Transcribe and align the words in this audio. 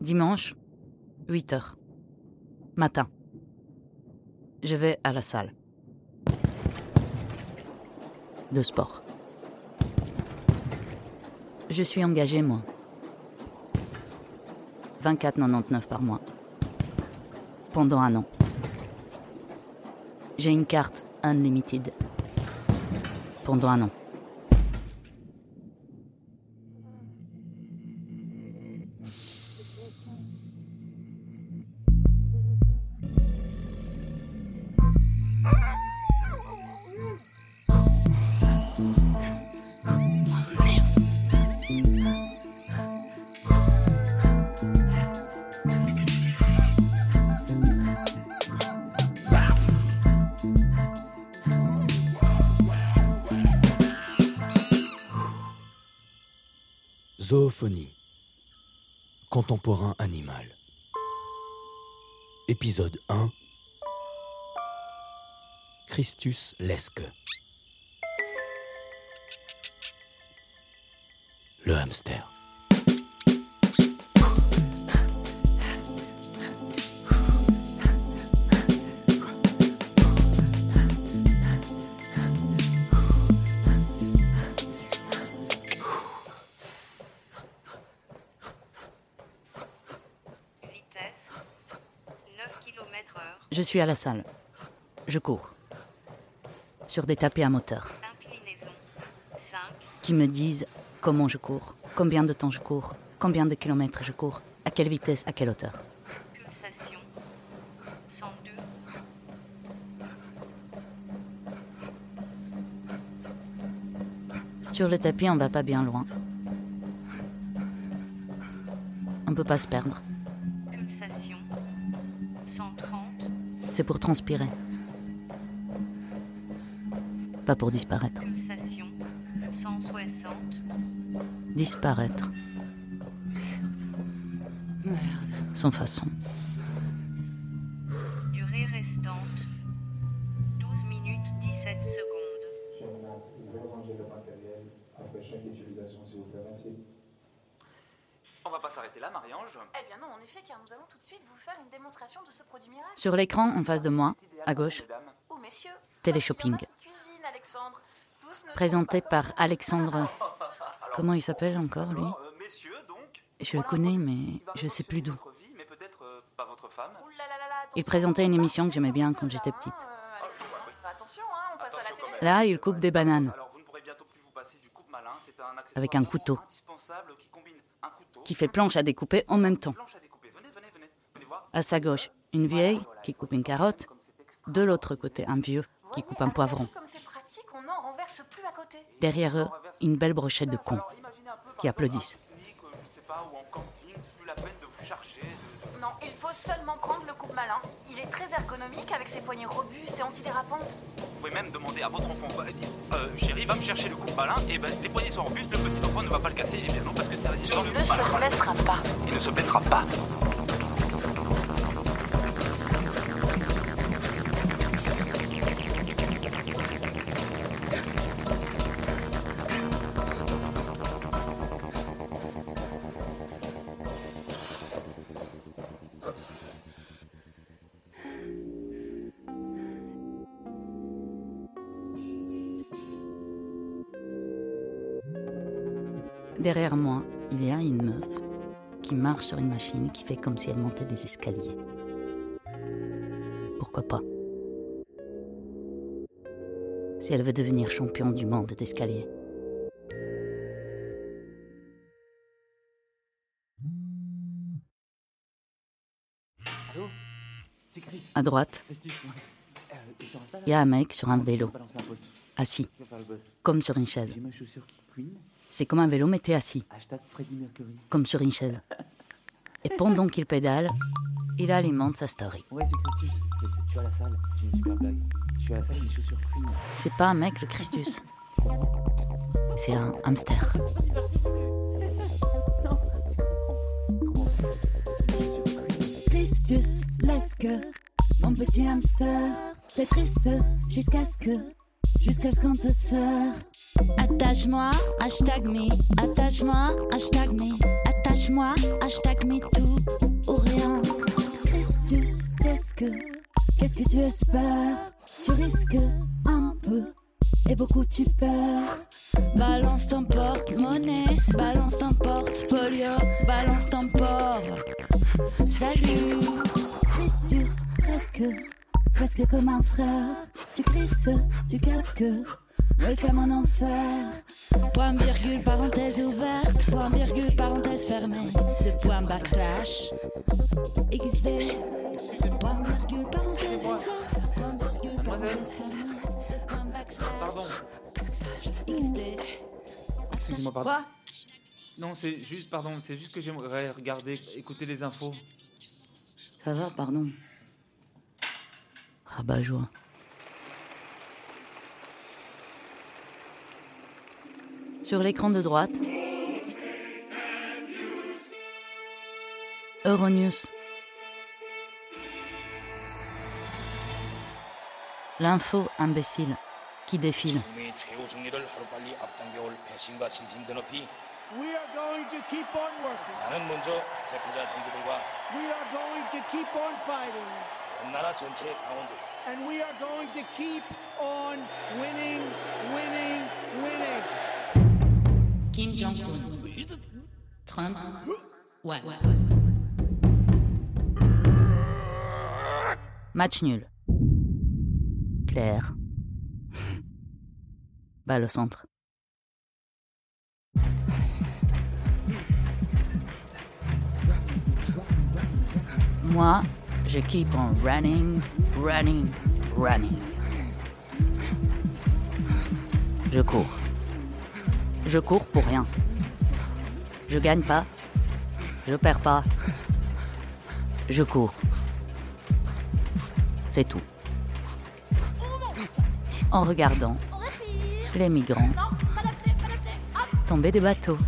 Dimanche, 0.00 0.54
8 1.28 1.52
heures. 1.52 1.76
Matin. 2.74 3.06
Je 4.62 4.74
vais 4.74 4.98
à 5.04 5.12
la 5.12 5.20
salle. 5.20 5.52
De 8.50 8.62
sport. 8.62 9.02
Je 11.68 11.82
suis 11.82 12.02
engagé, 12.02 12.40
moi. 12.40 12.62
24,99 15.04 15.86
par 15.86 16.00
mois. 16.00 16.22
Pendant 17.74 18.00
un 18.00 18.16
an. 18.16 18.24
J'ai 20.38 20.50
une 20.50 20.64
carte 20.64 21.04
unlimited. 21.22 21.92
Pendant 23.44 23.68
un 23.68 23.82
an. 23.82 23.90
Zoophonie. 57.30 57.94
Contemporain 59.28 59.94
animal. 60.00 60.44
Épisode 62.48 62.98
1. 63.08 63.30
Christus 65.86 66.56
Lesque. 66.58 67.02
Le 71.64 71.76
hamster. 71.76 72.26
Suis 93.70 93.80
à 93.80 93.86
la 93.86 93.94
salle. 93.94 94.24
Je 95.06 95.20
cours. 95.20 95.54
Sur 96.88 97.06
des 97.06 97.14
tapis 97.14 97.44
à 97.44 97.48
moteur. 97.48 97.92
Inclinaison 98.12 98.70
5. 99.36 99.58
Qui 100.02 100.12
me 100.12 100.26
disent 100.26 100.66
comment 101.00 101.28
je 101.28 101.38
cours, 101.38 101.76
combien 101.94 102.24
de 102.24 102.32
temps 102.32 102.50
je 102.50 102.58
cours, 102.58 102.96
combien 103.20 103.46
de 103.46 103.54
kilomètres 103.54 104.02
je 104.02 104.10
cours, 104.10 104.42
à 104.64 104.72
quelle 104.72 104.88
vitesse, 104.88 105.22
à 105.24 105.32
quelle 105.32 105.50
hauteur. 105.50 105.72
Pulsation 106.34 106.98
102. 108.08 108.50
Sur 114.72 114.88
le 114.88 114.98
tapis, 114.98 115.30
on 115.30 115.36
va 115.36 115.48
pas 115.48 115.62
bien 115.62 115.84
loin. 115.84 116.04
On 119.28 119.34
peut 119.34 119.44
pas 119.44 119.58
se 119.58 119.68
perdre. 119.68 120.02
C'est 123.80 123.84
pour 123.84 123.98
transpirer. 123.98 124.50
Pas 127.46 127.56
pour 127.56 127.70
disparaître. 127.70 128.20
Pulsation 128.20 128.84
160. 129.50 130.34
Disparaître. 131.56 132.30
Sans 135.54 135.70
façon. 135.70 136.04
Pas 148.70 148.74
s'arrêter 148.76 149.00
là, 149.00 149.10
Marie-Ange. 149.10 149.58
Eh 149.80 149.86
bien 149.86 149.96
non, 149.98 150.12
en 150.14 150.20
effet, 150.22 150.40
car 150.46 150.58
nous 150.64 150.72
allons 150.72 150.86
tout 150.88 150.98
de 150.98 151.04
suite 151.04 151.22
vous 151.30 151.36
faire 151.38 151.54
une 151.62 151.68
démonstration 151.70 152.22
de 152.22 152.30
ce 152.30 152.42
produit 152.44 152.70
miracle. 152.70 152.92
Sur 152.96 153.16
l'écran, 153.16 153.50
en 153.56 153.64
face 153.64 153.82
de 153.82 153.88
moi, 153.90 154.14
à 154.46 154.54
gauche, 154.54 154.86
dames. 154.86 155.02
Oh 155.28 155.36
messieurs, 155.38 155.72
Téléshopping. 156.02 156.56
cuisine, 156.56 157.24
Alexandre. 157.26 157.80
Ne 158.46 158.52
présenté 158.52 159.00
par 159.00 159.24
Alexandre. 159.36 160.08
Comment 160.94 161.14
il 161.14 161.22
s'appelle 161.22 161.58
encore, 161.58 161.92
lui 161.92 162.00
Alors, 162.00 162.20
euh, 162.22 162.30
messieurs, 162.38 162.76
donc. 162.86 162.98
Je 163.40 163.56
le 163.56 163.62
connais, 163.62 163.96
mais 163.98 164.40
je 164.54 164.68
sais 164.68 164.84
plus 164.84 165.02
d'où. 165.02 165.14
euh, 166.02 166.20
Il 167.74 167.84
présentait 167.84 168.24
une 168.24 168.34
émission 168.34 168.66
que 168.68 168.72
j'aimais 168.74 168.92
bien 168.92 169.12
quand 169.12 169.28
j'étais 169.30 169.50
petite. 169.52 169.72
euh. 169.72 170.88
Attention, 170.88 171.22
hein. 171.32 171.58
Là, 172.20 172.44
il 172.44 172.58
coupe 172.60 172.78
des 172.78 172.90
bananes 172.90 173.32
ne 175.00 175.76
Avec 175.76 175.94
un 175.94 176.04
couteau. 176.04 176.38
indispensable 176.42 177.16
qui 177.16 177.28
combine 177.28 177.56
un 177.82 177.90
couteau, 177.90 178.19
qui 178.30 178.36
fait 178.36 178.46
planche 178.46 178.76
à 178.76 178.84
découper 178.84 179.24
en 179.26 179.38
même 179.38 179.56
temps. 179.56 179.74
à 181.52 181.64
sa 181.64 181.80
gauche, 181.80 182.12
une 182.32 182.46
vieille 182.46 182.80
qui 183.02 183.12
coupe 183.12 183.32
une 183.32 183.42
carotte. 183.42 183.86
Comme 183.86 183.98
c'est 183.98 184.22
extra. 184.22 184.52
De 184.52 184.62
l'autre 184.62 184.94
côté, 184.94 185.26
un 185.26 185.40
vieux 185.40 185.64
qui 185.92 186.04
coupe 186.04 186.22
un 186.22 186.28
poivron. 186.28 186.68
Derrière 189.00 189.36
eux, 189.36 189.48
une 189.80 189.96
belle 189.96 190.12
brochette 190.12 190.48
de 190.48 190.56
cons. 190.56 190.78
Qui 191.58 191.66
applaudissent. 191.66 192.18
Non, 195.80 195.88
il 196.02 196.12
faut 196.12 196.32
seulement 196.32 196.76
prendre 196.76 197.04
le 197.06 197.14
coupe 197.14 197.34
malin. 197.34 197.56
Il 197.90 197.98
est 197.98 198.10
très 198.10 198.30
ergonomique 198.34 198.92
avec 198.92 199.08
ses 199.08 199.20
poignées 199.20 199.46
robustes 199.46 199.98
et 199.98 200.02
antidérapantes. 200.02 200.76
Vous 200.98 201.06
pouvez 201.18 201.30
même 201.30 201.50
demander 201.50 201.80
à 201.80 201.88
votre 201.88 202.04
enfant, 202.10 202.28
dire, 202.28 202.68
euh, 202.92 203.08
chérie, 203.16 203.46
va 203.46 203.54
me 203.54 203.62
chercher 203.62 203.88
le 203.88 203.96
coupe-malin, 203.96 204.34
et 204.50 204.58
ben 204.58 204.70
les 204.82 204.90
poignets 204.90 205.10
sont 205.10 205.24
robustes, 205.24 205.50
le 205.50 205.58
petit 205.58 205.86
enfant 205.86 206.02
ne 206.02 206.08
va 206.08 206.18
pas 206.18 206.28
le 206.28 206.34
casser, 206.34 206.58
et 206.58 206.70
bien 206.70 206.82
non, 206.82 206.92
parce 206.92 207.08
que 207.08 207.16
c'est 207.16 207.28
résistant. 207.28 207.62
Il 207.64 207.72
le 207.72 207.78
ne 207.78 207.84
se 207.84 208.16
blessera 208.16 208.52
pas. 208.66 208.78
Il 209.08 209.14
ne 209.14 209.20
se 209.20 209.30
blessera 209.30 209.60
pas. 209.62 209.84
Derrière 236.40 236.74
moi, 236.74 237.04
il 237.32 237.44
y 237.44 237.50
a 237.50 237.60
une 237.60 237.82
meuf 237.82 238.08
qui 238.80 238.94
marche 238.94 239.26
sur 239.26 239.36
une 239.36 239.50
machine 239.50 239.92
qui 239.92 240.04
fait 240.04 240.16
comme 240.16 240.38
si 240.38 240.48
elle 240.48 240.56
montait 240.56 240.86
des 240.86 241.02
escaliers. 241.02 241.54
Pourquoi 243.58 243.82
pas? 243.82 244.00
Si 246.98 247.12
elle 247.12 247.22
veut 247.22 247.34
devenir 247.34 247.70
champion 247.70 248.10
du 248.10 248.24
monde 248.24 248.46
d'escalier. 248.46 249.06
À 258.14 258.22
droite, 258.22 258.64
il 260.46 260.50
y 260.50 260.54
a 260.54 260.60
un 260.60 260.64
mec 260.64 260.94
sur 260.94 261.10
un 261.10 261.18
vélo, 261.18 261.50
assis, 262.38 262.66
comme 263.42 263.60
sur 263.60 263.76
une 263.76 263.86
chaise. 263.86 264.14
C'est 265.50 265.66
comme 265.66 265.80
un 265.80 265.88
vélo, 265.88 266.06
mais 266.06 266.18
t'es 266.20 266.34
assis, 266.34 266.64
Hashtag 266.70 267.00
Freddie 267.08 267.34
Mercury. 267.34 267.74
comme 267.88 268.06
sur 268.06 268.20
une 268.22 268.32
chaise. 268.32 268.60
Et 269.64 269.68
pendant 269.76 270.06
qu'il 270.06 270.24
pédale, 270.26 270.70
il 271.38 271.50
alimente 271.50 271.96
sa 271.96 272.06
story. 272.06 272.44
Ouais, 272.50 272.64
c'est 272.64 272.76
Christus. 272.82 273.10
Je 273.42 273.46
sais, 273.46 273.52
Je 273.66 273.70
suis 273.70 273.78
à 273.78 273.82
la 273.82 273.90
salle. 273.90 274.18
J'ai 274.38 274.46
une 274.46 274.56
super 274.56 274.76
blague. 274.76 274.96
Je 275.38 275.44
suis 275.44 275.54
à 275.54 275.56
la 275.58 275.62
salle 275.64 275.76
et 275.76 275.80
mes 275.80 275.90
chaussures 275.90 276.18
couinent. 276.32 276.50
C'est 276.76 276.92
pas 276.94 277.08
un 277.08 277.14
mec, 277.14 277.40
le 277.40 277.46
Christus. 277.48 278.02
C'est 279.56 279.74
un 279.74 279.94
hamster. 280.04 280.56
Christus, 286.08 286.82
lesque, 287.00 287.46
mon 288.22 288.34
petit 288.34 288.66
hamster, 288.66 289.32
c'est 289.68 289.86
triste 289.88 290.28
jusqu'à 290.68 291.04
ce 291.04 291.18
que, 291.18 291.30
jusqu'à 292.00 292.30
ce 292.30 292.40
qu'on 292.40 292.52
te 292.52 292.72
sort. 292.72 293.34
Attache-moi, 293.96 294.70
hashtag 295.00 295.44
me, 295.44 295.66
attache-moi, 295.96 296.88
hashtag 296.92 297.30
me, 297.32 297.54
attache 297.88 298.00
Lâche-moi, 298.20 298.54
hashtag 298.82 299.24
MeToo 299.24 299.78
ou 300.28 300.34
rien. 300.34 300.82
Christus, 301.46 302.18
qu'est-ce 302.38 302.74
que, 302.74 302.90
qu'est-ce 303.58 303.82
que 303.82 303.88
tu 303.88 303.98
espères? 304.00 304.76
Tu 305.24 305.30
risques 305.30 305.78
un 306.26 306.54
peu 306.60 306.82
et 307.48 307.54
beaucoup 307.54 307.82
tu 307.86 308.02
perds. 308.18 308.76
Balance 309.36 309.86
ton 309.86 310.04
porte-monnaie, 310.04 311.06
balance 311.32 311.78
ton 311.78 311.94
porte-folio, 311.94 312.90
balance 313.26 313.70
ton 313.70 313.88
port. 313.88 314.42
Salut, 315.46 316.20
Christus, 316.90 317.60
presque, 317.78 318.24
presque 318.92 319.26
comme 319.30 319.48
un 319.48 319.62
frère. 319.62 320.26
Tu 320.54 320.62
crisses, 320.62 321.08
tu 321.48 321.58
casques, 321.58 322.04
welcome 322.78 323.18
en 323.18 323.30
enfer. 323.30 324.22
Point 324.74 324.96
virgule, 324.96 325.42
parenthèse 325.42 325.98
ouverte, 325.98 326.70
point 326.70 326.88
virgule, 326.90 327.36
parenthèse 327.36 327.84
fermée. 327.86 328.32
De 328.64 328.82
point 328.82 329.02
backslash, 329.02 329.90
XD. 330.92 331.56
Point 332.40 332.62
virgule, 332.64 333.06
parenthèse 333.10 333.64
ouverte, 333.64 334.34
point 334.34 334.56
virgule, 334.58 335.02
parenthèse 335.04 335.52
fermée. 335.54 335.84
Point 336.48 336.64
backslash, 336.72 337.18
Pardon. 337.20 337.44
XD. 338.66 339.00
Excusez-moi, 340.12 340.52
pardon. 340.52 340.70
Quoi? 340.70 340.84
Non, 341.80 341.94
c'est 341.94 342.12
juste, 342.12 342.50
pardon, 342.50 342.72
c'est 342.84 342.96
juste 342.96 343.14
que 343.14 343.20
j'aimerais 343.20 343.70
regarder, 343.70 344.20
écouter 344.36 344.66
les 344.66 344.82
infos. 344.82 345.10
Ça 345.58 346.54
va, 346.54 346.70
pardon. 346.70 347.10
Rabat-joie. 349.06 349.68
Sur 354.82 355.00
l'écran 355.00 355.30
de 355.30 355.42
droite, 355.42 355.70
Euronews. 359.84 360.46
L'info 365.20 365.68
imbécile 365.78 366.34
qui 366.86 366.98
défile. 366.98 367.40
And 379.26 379.46
we 379.46 379.60
are 379.60 379.74
going 379.78 380.08
to 380.14 380.24
keep 380.34 380.62
on 380.98 381.38
winning, 381.78 382.22
winning, 382.72 383.22
winning. 383.62 384.29
Kim 385.52 385.72
Jong-un. 385.72 386.06
Trump. 387.46 387.76
Ouais. 388.64 388.78
Match 393.14 393.42
nul. 393.42 393.66
Claire. 395.26 395.74
Balle 398.06 398.24
au 398.24 398.28
centre. 398.28 398.66
Moi, 406.04 406.42
je 406.86 407.00
keep 407.00 407.28
on 407.34 407.54
running, 407.62 408.20
running, 408.56 409.08
running. 409.56 409.96
Je 413.12 413.20
cours. 413.20 413.59
Je 414.90 414.98
cours 414.98 415.24
pour 415.24 415.44
rien. 415.46 415.64
Je 417.08 417.20
gagne 417.20 417.42
pas. 417.42 417.64
Je 418.66 418.74
perds 418.74 418.98
pas. 418.98 419.22
Je 420.88 421.04
cours. 421.04 421.32
C'est 423.48 423.68
tout. 423.68 423.80
En 426.32 426.42
regardant 426.42 426.96
les 427.94 428.08
migrants 428.08 428.50
tomber 430.26 430.50
des 430.50 430.60
bateaux. 430.60 430.98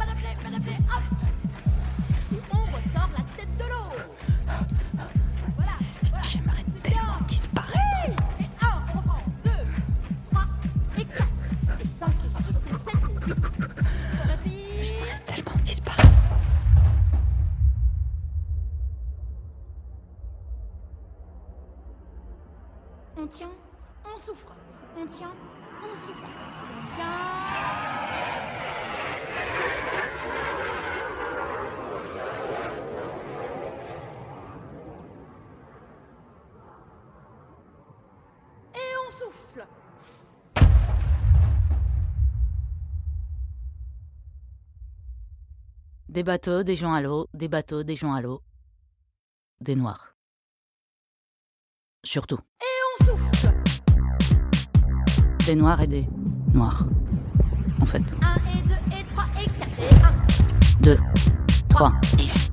Des 46.13 46.25
bateaux, 46.25 46.63
des 46.63 46.77
gens 46.77 46.93
à 46.93 47.01
l'eau, 47.01 47.27
des 47.33 47.49
bateaux, 47.49 47.85
des 47.85 47.97
gens 47.97 48.13
à 48.13 48.21
l'eau. 48.21 48.43
Des 49.63 49.75
noirs. 49.75 50.15
Surtout. 52.05 52.39
Et 52.61 52.67
on 52.85 53.05
souffle. 53.07 53.51
Des 55.47 55.55
noirs 55.55 55.81
et 55.81 55.87
des 55.87 56.07
noirs. 56.53 56.85
En 57.81 57.87
fait. 57.87 58.03
1 58.21 58.35
et 58.59 58.63
2 58.69 58.75
et 58.95 59.05
3 59.09 59.25
et 59.41 59.49
4 59.59 59.81
et 59.81 59.95
1. 60.05 60.81
2, 60.83 60.99
3, 61.71 61.93
10, 62.19 62.51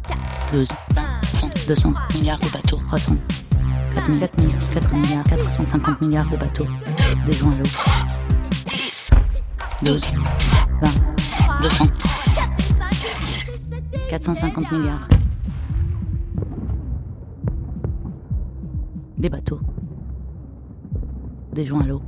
12, 0.54 0.70
1, 0.96 1.20
200 1.68 1.94
milliards 2.14 2.40
de 2.40 2.50
bateaux. 2.54 2.80
300. 2.88 3.18
4 3.94 4.06
000, 4.06 4.20
4 4.20 4.40
000, 4.40 4.52
4 4.74 4.94
milliards, 4.94 5.24
450 5.26 6.00
milliards 6.00 6.30
de 6.30 6.38
bateaux. 6.38 6.68
Des 7.26 7.34
gens 7.34 7.52
à 7.52 7.56
l'eau. 7.56 7.66
12, 9.82 10.02
20, 10.82 11.62
200, 11.62 11.88
450 14.10 14.72
milliards. 14.72 15.08
Des 19.20 19.30
bateaux. 19.30 19.60
Des 21.54 21.68
gens 21.68 21.80
à 21.82 21.86
l'eau. 21.86 22.02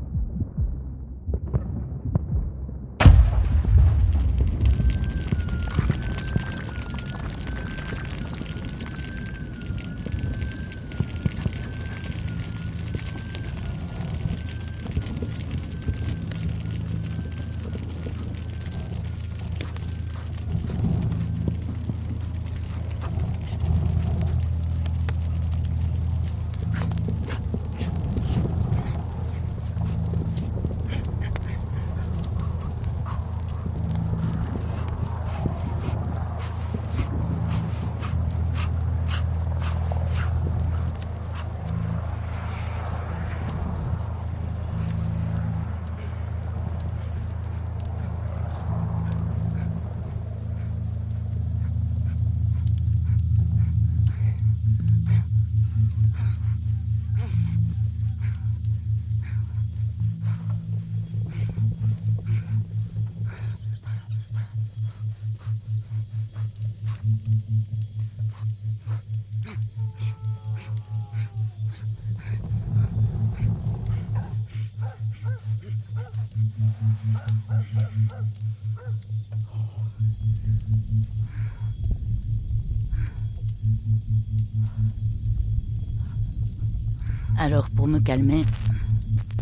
Alors, 87.43 87.71
pour 87.71 87.87
me 87.87 87.99
calmer, 87.99 88.45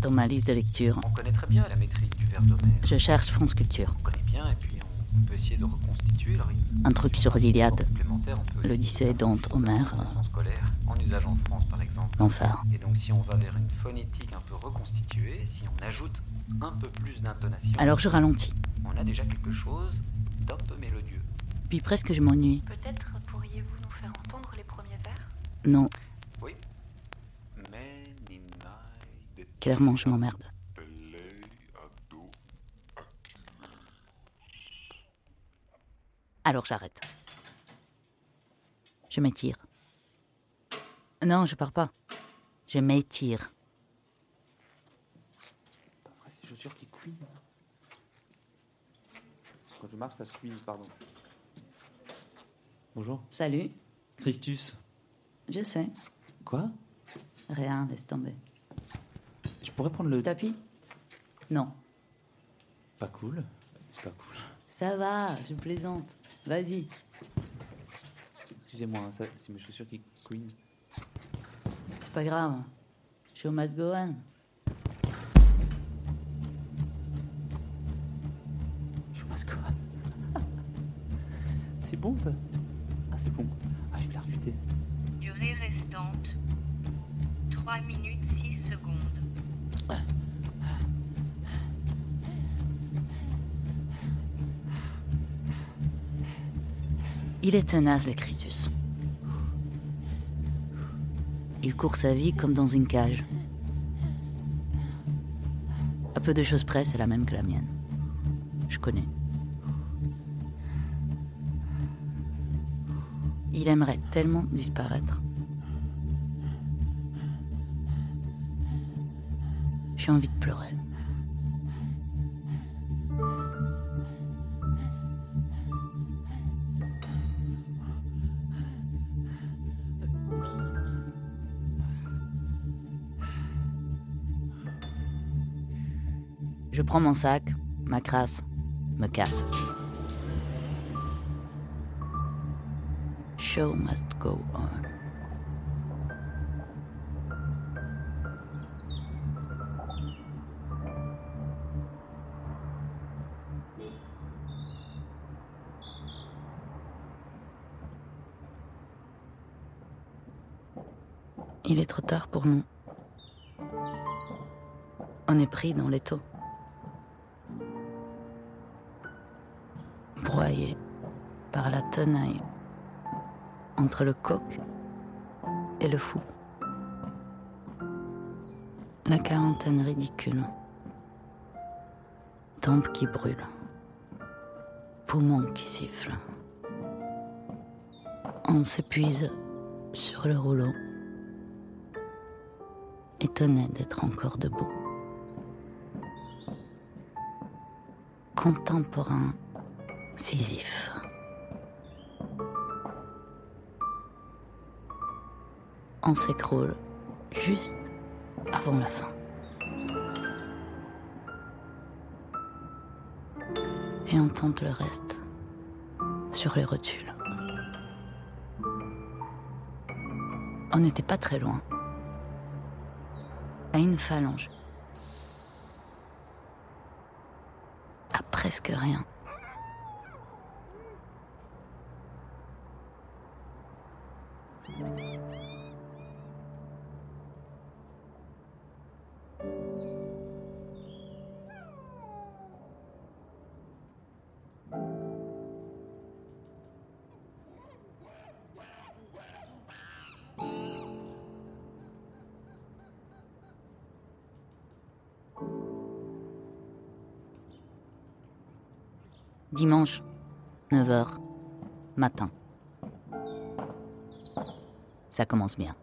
dans 0.00 0.10
ma 0.10 0.26
liste 0.26 0.46
de 0.48 0.54
lecture, 0.54 0.98
On 1.04 1.10
connaît 1.10 1.32
très 1.32 1.46
bien 1.46 1.66
la 1.68 1.76
métrique 1.76 2.16
du 2.16 2.24
verre 2.24 2.40
d'Homère. 2.40 2.80
je 2.82 2.96
cherche 2.96 3.26
France 3.26 3.52
Culture. 3.52 3.94
On 3.98 4.02
connaît 4.02 4.24
bien 4.24 4.50
et 4.50 4.54
puis 4.54 4.76
on 5.14 5.26
peut 5.26 5.34
essayer 5.34 5.58
de 5.58 5.64
reconstituer 5.64 6.36
le 6.38 6.42
rythme. 6.44 6.80
Un 6.86 6.92
truc 6.92 7.14
sur 7.16 7.36
l'Iliade, 7.36 7.86
l'Odyssée, 8.64 9.12
Dante, 9.12 9.48
Homère, 9.52 9.94
scolaire, 10.24 10.72
en 10.86 10.96
usage 10.98 11.26
en 11.26 11.36
France 11.46 11.66
par 11.68 11.82
exemple. 11.82 12.16
l'enfer. 12.18 12.62
Et 12.72 12.78
donc 12.78 12.96
si 12.96 13.12
on 13.12 13.20
va 13.20 13.36
vers 13.36 13.54
une 13.58 13.68
phonétique 13.68 14.32
un 14.34 14.40
peu 14.48 14.54
reconstituée, 14.54 15.42
si 15.44 15.64
on 15.68 15.84
ajoute 15.86 16.22
un 16.62 16.72
peu 16.72 16.88
plus 16.88 17.20
d'intonation, 17.20 17.72
Alors 17.76 17.98
je 17.98 18.08
ralentis. 18.08 18.54
on 18.86 18.98
a 18.98 19.04
déjà 19.04 19.24
quelque 19.24 19.52
chose 19.52 20.00
d'un 20.46 20.56
peu 20.56 20.74
mélodieux. 20.80 21.20
Puis 21.68 21.80
presque 21.80 22.14
je 22.14 22.22
m'ennuie. 22.22 22.62
Peut-être 22.66 23.08
pourriez-vous 23.26 23.82
nous 23.82 23.90
faire 23.90 24.12
entendre 24.26 24.50
les 24.56 24.64
premiers 24.64 24.98
vers? 25.04 25.28
Non, 25.66 25.90
clairement 29.60 29.94
je 29.94 30.08
m'emmerde. 30.08 30.42
Alors 36.44 36.64
j'arrête. 36.64 37.00
Je 39.08 39.20
m'étire. 39.20 39.56
Non, 41.24 41.44
je 41.44 41.54
pars 41.54 41.72
pas. 41.72 41.92
Je 42.66 42.78
m'étire. 42.78 43.52
Après, 46.06 46.30
ces 46.30 46.46
chaussures 46.48 46.74
qui 46.74 46.86
couinent. 46.86 47.26
Quand 49.80 49.88
je 49.90 49.96
marche, 49.96 50.16
ça 50.16 50.24
se 50.24 50.32
couine, 50.38 50.56
pardon. 50.64 50.88
Bonjour. 52.94 53.22
Salut. 53.30 53.70
Christus. 54.16 54.76
Je 55.48 55.62
sais. 55.62 55.88
Quoi? 56.44 56.70
Rien, 57.48 57.86
laisse 57.90 58.06
tomber. 58.06 58.34
Je 59.62 59.70
pourrais 59.70 59.90
prendre 59.90 60.10
le... 60.10 60.22
Tapis 60.22 60.54
Non. 61.50 61.68
Pas 62.98 63.08
cool. 63.08 63.42
C'est 63.92 64.02
pas 64.04 64.10
cool. 64.10 64.34
Ça 64.68 64.96
va, 64.96 65.36
je 65.48 65.54
plaisante. 65.54 66.14
Vas-y. 66.46 66.86
Excusez-moi, 68.64 69.00
hein, 69.06 69.12
ça- 69.12 69.24
c'est 69.36 69.52
mes 69.52 69.58
chaussures 69.58 69.88
qui 69.88 70.00
couinent. 70.24 70.50
C'est 72.02 72.12
pas 72.12 72.24
grave. 72.24 72.62
Show 73.34 73.50
must 73.50 73.76
go 73.76 73.92
on. 73.94 74.14
Je 79.14 79.20
ce 79.36 79.44
quoi. 79.46 79.54
C'est 81.90 81.96
bon, 81.96 82.16
ça? 82.22 82.30
Ah, 83.12 83.16
c'est 83.22 83.32
bon. 83.32 83.46
Ah, 83.92 83.96
je 84.00 84.08
vais 84.08 84.14
la 84.14 84.20
rebuter. 84.20 84.54
Durée 85.20 85.54
restante 85.54 86.36
3 87.50 87.80
minutes 87.80 88.24
6 88.24 88.70
secondes. 88.70 88.94
Il 97.42 97.54
est 97.54 97.70
tenace, 97.70 98.06
le 98.06 98.12
Christus. 98.12 98.70
Il 101.62 101.74
court 101.74 101.96
sa 101.96 102.14
vie 102.14 102.32
comme 102.32 102.52
dans 102.52 102.66
une 102.66 102.86
cage. 102.86 103.24
À 106.14 106.20
peu 106.20 106.34
de 106.34 106.42
choses 106.42 106.64
près, 106.64 106.84
c'est 106.84 106.98
la 106.98 107.06
même 107.06 107.24
que 107.24 107.34
la 107.34 107.42
mienne. 107.42 107.66
Je 108.68 108.78
connais. 108.78 109.08
Il 113.52 113.68
aimerait 113.68 114.00
tellement 114.10 114.44
disparaître. 114.52 115.22
J'ai 120.00 120.12
envie 120.12 120.30
de 120.30 120.38
pleurer. 120.38 120.66
Je 136.72 136.80
prends 136.80 137.00
mon 137.00 137.12
sac, 137.12 137.42
ma 137.84 138.00
crasse, 138.00 138.42
me 138.96 139.06
casse. 139.06 139.44
Show 143.36 143.74
must 143.74 144.06
go 144.18 144.40
on. 144.54 144.99
Pour 162.28 162.46
nous. 162.46 162.62
On 165.28 165.38
est 165.38 165.50
pris 165.50 165.74
dans 165.74 165.88
l'étau. 165.88 166.20
Broyé 170.22 170.76
par 171.52 171.70
la 171.70 171.82
tenaille 171.82 172.40
entre 173.76 174.04
le 174.04 174.12
coq 174.12 174.60
et 175.80 175.88
le 175.88 175.98
fou. 175.98 176.20
La 179.06 179.18
quarantaine 179.18 179.80
ridicule. 179.80 180.44
Tempe 182.60 182.92
qui 182.92 183.06
brûle. 183.06 183.44
Poumons 185.06 185.50
qui 185.52 185.66
sifflent. 185.66 186.18
On 188.48 188.62
s'épuise 188.62 189.32
sur 189.92 190.28
le 190.28 190.38
rouleau. 190.38 190.72
Étonné 193.20 193.68
d'être 193.68 194.02
encore 194.02 194.38
debout. 194.38 194.72
Contemporain 198.34 199.34
Sisyphe. 200.16 200.90
On 206.02 206.14
s'écroule 206.14 206.74
juste 207.32 207.76
avant 208.52 208.78
la 208.78 208.86
fin. 208.86 209.12
Et 214.08 214.18
on 214.18 214.28
tente 214.28 214.62
le 214.62 214.70
reste 214.70 215.20
sur 216.32 216.54
les 216.56 216.64
rotules. 216.64 217.14
On 220.72 220.78
n'était 220.78 221.02
pas 221.02 221.18
très 221.18 221.38
loin. 221.38 221.60
À 223.72 223.78
une 223.78 223.98
phalange. 223.98 224.50
À 228.12 228.22
presque 228.30 228.72
rien. 228.74 229.04
Dimanche, 259.52 260.00
9h, 260.70 261.18
matin. 261.96 262.30
Ça 265.08 265.26
commence 265.26 265.58
bien. 265.58 265.74